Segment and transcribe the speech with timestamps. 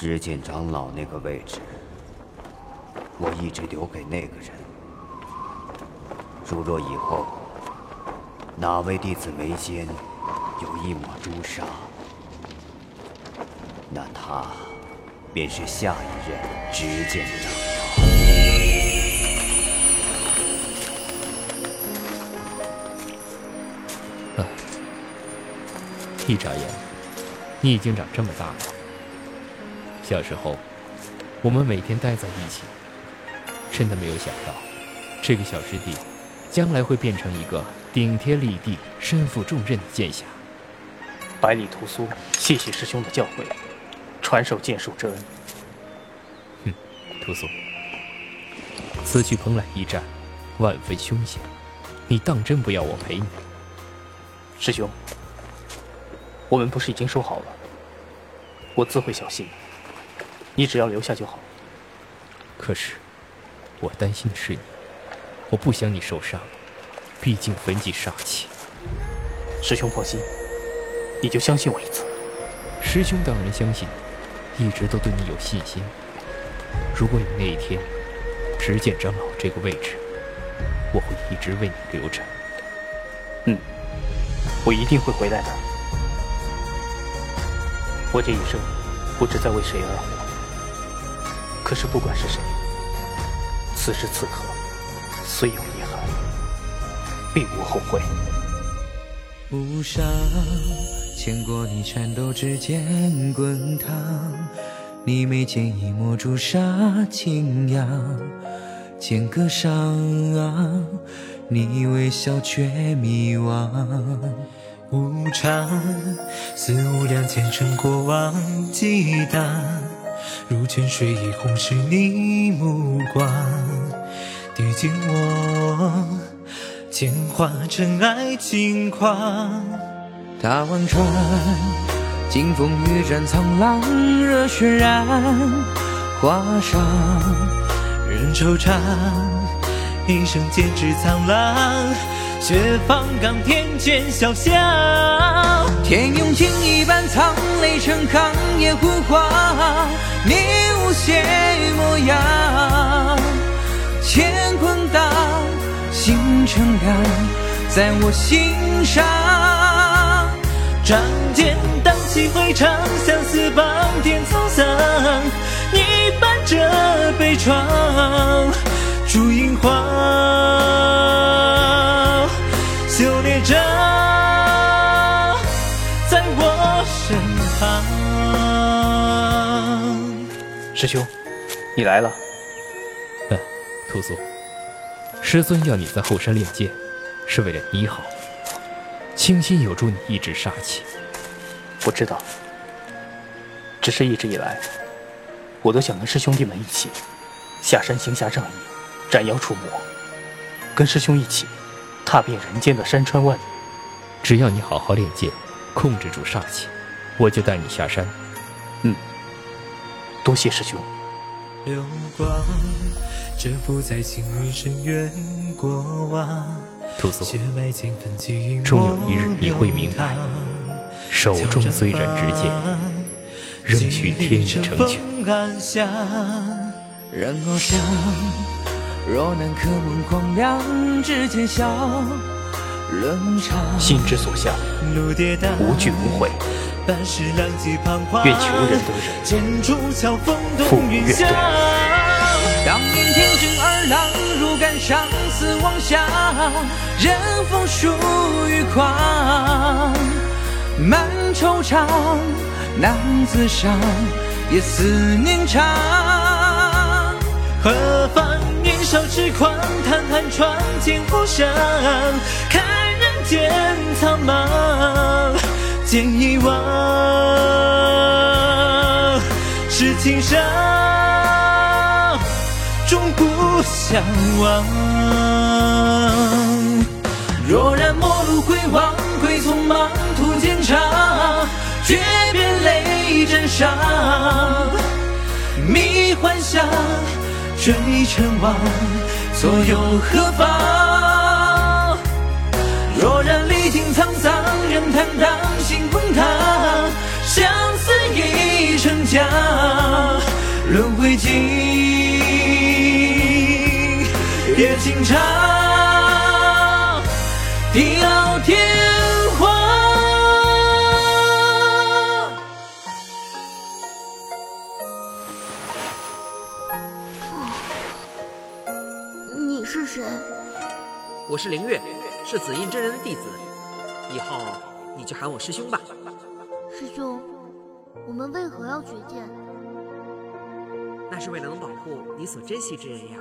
[0.00, 1.60] 执剑长老那个位置，
[3.18, 4.50] 我一直留给那个人。
[6.46, 7.26] 如若以后
[8.56, 9.86] 哪位弟子眉间
[10.62, 11.64] 有一抹朱砂，
[13.90, 14.46] 那他
[15.34, 16.40] 便是下一任
[16.72, 17.52] 执剑长
[24.38, 24.44] 老。
[26.26, 26.70] 一眨眼，
[27.60, 28.79] 你已经长这么大了。
[30.10, 30.56] 小时候，
[31.40, 32.62] 我们每天待在一起，
[33.70, 34.52] 真的没有想到，
[35.22, 35.94] 这个小师弟，
[36.50, 40.24] 将来会变成一个顶天立地、身负重任的剑侠。
[41.40, 43.44] 百里屠苏，谢谢师兄的教诲，
[44.20, 45.16] 传授剑术之恩。
[46.64, 46.74] 哼，
[47.24, 47.46] 屠苏，
[49.04, 50.02] 此去蓬莱一战，
[50.58, 51.40] 万分凶险，
[52.08, 53.24] 你当真不要我陪你？
[54.58, 54.90] 师兄，
[56.48, 57.46] 我们不是已经说好了，
[58.74, 59.46] 我自会小心。
[60.60, 61.38] 你只要留下就好。
[62.58, 62.96] 可是，
[63.80, 64.58] 我担心的是你，
[65.48, 66.38] 我不想你受伤，
[67.18, 68.46] 毕竟焚寂煞气。
[69.62, 70.20] 师兄放心，
[71.22, 72.04] 你就相信我一次。
[72.82, 73.88] 师兄当然相信，
[74.58, 75.82] 一直都对你有信心。
[76.94, 77.80] 如果有那一天，
[78.58, 79.96] 执剑长老这个位置，
[80.92, 82.20] 我会一直为你留着。
[83.46, 83.56] 嗯，
[84.66, 85.48] 我一定会回来的。
[88.12, 88.60] 我这一生，
[89.18, 90.19] 不知在为谁而活。
[91.70, 92.40] 可是不管是谁，
[93.76, 94.42] 此时此刻，
[95.24, 96.00] 虽有遗憾，
[97.32, 98.00] 并无后悔。
[99.52, 100.04] 无上
[101.16, 103.88] 牵过你颤抖指尖滚烫，
[105.04, 106.58] 你眉间一抹朱砂
[107.08, 108.18] 轻扬，
[108.98, 109.96] 剑歌上，
[111.48, 113.70] 你微笑却迷惘。
[114.90, 115.70] 无常
[116.56, 118.34] 似无量前尘过往
[118.72, 119.40] 激荡。
[120.48, 123.28] 如泉水一泓是你目光，
[124.54, 126.06] 滴进我，
[126.90, 129.62] 剑化尘埃轻狂。
[130.42, 131.04] 踏万川，
[132.28, 133.80] 经风雨斩苍狼，
[134.22, 135.06] 热血染，
[136.20, 136.80] 画上
[138.08, 138.72] 人惆怅。
[140.08, 141.54] 一生剑指苍狼，
[142.40, 145.59] 雪放冈天卷潇湘。
[145.90, 149.88] 天用情一般苍泪成行，夜湖花。
[150.24, 150.36] 你
[150.84, 151.20] 无邪
[151.76, 153.18] 模样，
[154.04, 155.10] 乾坤大，
[155.90, 156.96] 星辰亮，
[157.70, 159.04] 在我心上。
[160.84, 161.00] 仗
[161.34, 162.70] 剑荡气回肠，
[163.04, 163.66] 相思绑
[164.04, 164.64] 点沧桑。
[165.72, 165.82] 你
[166.20, 167.50] 伴着悲怆，
[169.08, 169.68] 烛影花，
[177.60, 177.84] 旁。
[180.74, 181.06] 师兄，
[181.76, 182.10] 你来了。
[183.30, 183.38] 嗯，
[183.90, 184.18] 屠苏，
[185.20, 186.70] 师尊要你在后山练剑，
[187.26, 188.02] 是为了你好，
[189.14, 190.80] 清心有助你抑制杀气。
[191.84, 192.18] 我知道，
[193.82, 194.58] 只是一直以来，
[195.60, 196.88] 我都想跟师兄弟们一起
[197.60, 199.64] 下山行侠仗义，斩妖除魔，
[200.74, 201.46] 跟师兄一起
[202.06, 203.42] 踏遍人间的山川万里。
[204.22, 205.30] 只要你好好练剑，
[205.74, 206.66] 控制住煞气，
[207.20, 208.06] 我就带你下山。
[208.82, 208.94] 嗯。
[210.24, 210.80] 多谢师兄。
[211.66, 211.84] 流
[212.16, 212.30] 光
[213.38, 215.12] 蛰伏在青云深渊
[215.54, 216.56] 过往。
[216.98, 217.24] 屠苏，
[218.64, 220.16] 终有一日你会明白，
[221.10, 222.50] 手中虽然执剑，
[223.64, 224.98] 仍需天意成全。
[227.12, 227.78] 然后想，
[229.06, 230.60] 若难可梦狂凉，
[231.02, 231.68] 指尖笑，
[232.90, 233.78] 冷场。
[233.78, 234.54] 心之所向，
[235.60, 236.30] 无惧无悔。
[238.24, 241.24] 愿求人得人，富与愿得。
[242.66, 243.42] 当年天真
[248.74, 248.78] 狂。
[250.78, 251.86] 满惆怅，
[252.80, 252.96] 难
[253.26, 253.78] 自赏，
[254.50, 254.82] 也思
[255.18, 255.62] 念长。
[257.62, 257.70] 何
[258.14, 259.54] 妨年少痴狂，
[259.88, 261.46] 坦坦闯江湖上，
[262.48, 262.62] 看
[262.98, 263.52] 人间
[264.00, 264.34] 苍茫。
[265.90, 266.54] 见遗忘，
[269.68, 270.38] 是情伤，
[272.86, 273.24] 终不
[273.64, 274.00] 相
[274.38, 274.64] 忘。
[277.48, 280.78] 若然陌路回望，归匆忙，途渐长，
[281.84, 281.98] 诀
[282.30, 283.66] 别泪沾裳。
[285.66, 286.64] 迷幻想，
[287.60, 288.54] 追尘网，
[289.34, 290.89] 所有何妨？
[304.60, 305.16] 夜静长，
[307.72, 308.58] 地老天
[309.38, 309.48] 荒。
[319.34, 320.04] 你是谁？
[321.30, 321.80] 我是凌月，
[322.26, 323.22] 是紫印真人的弟子，
[324.12, 324.42] 以后
[324.94, 325.80] 你就喊我师兄吧。
[326.70, 327.18] 师兄，
[328.06, 329.26] 我们为何要绝剑？
[331.10, 333.16] 那是为了能保护你所珍惜之人呀。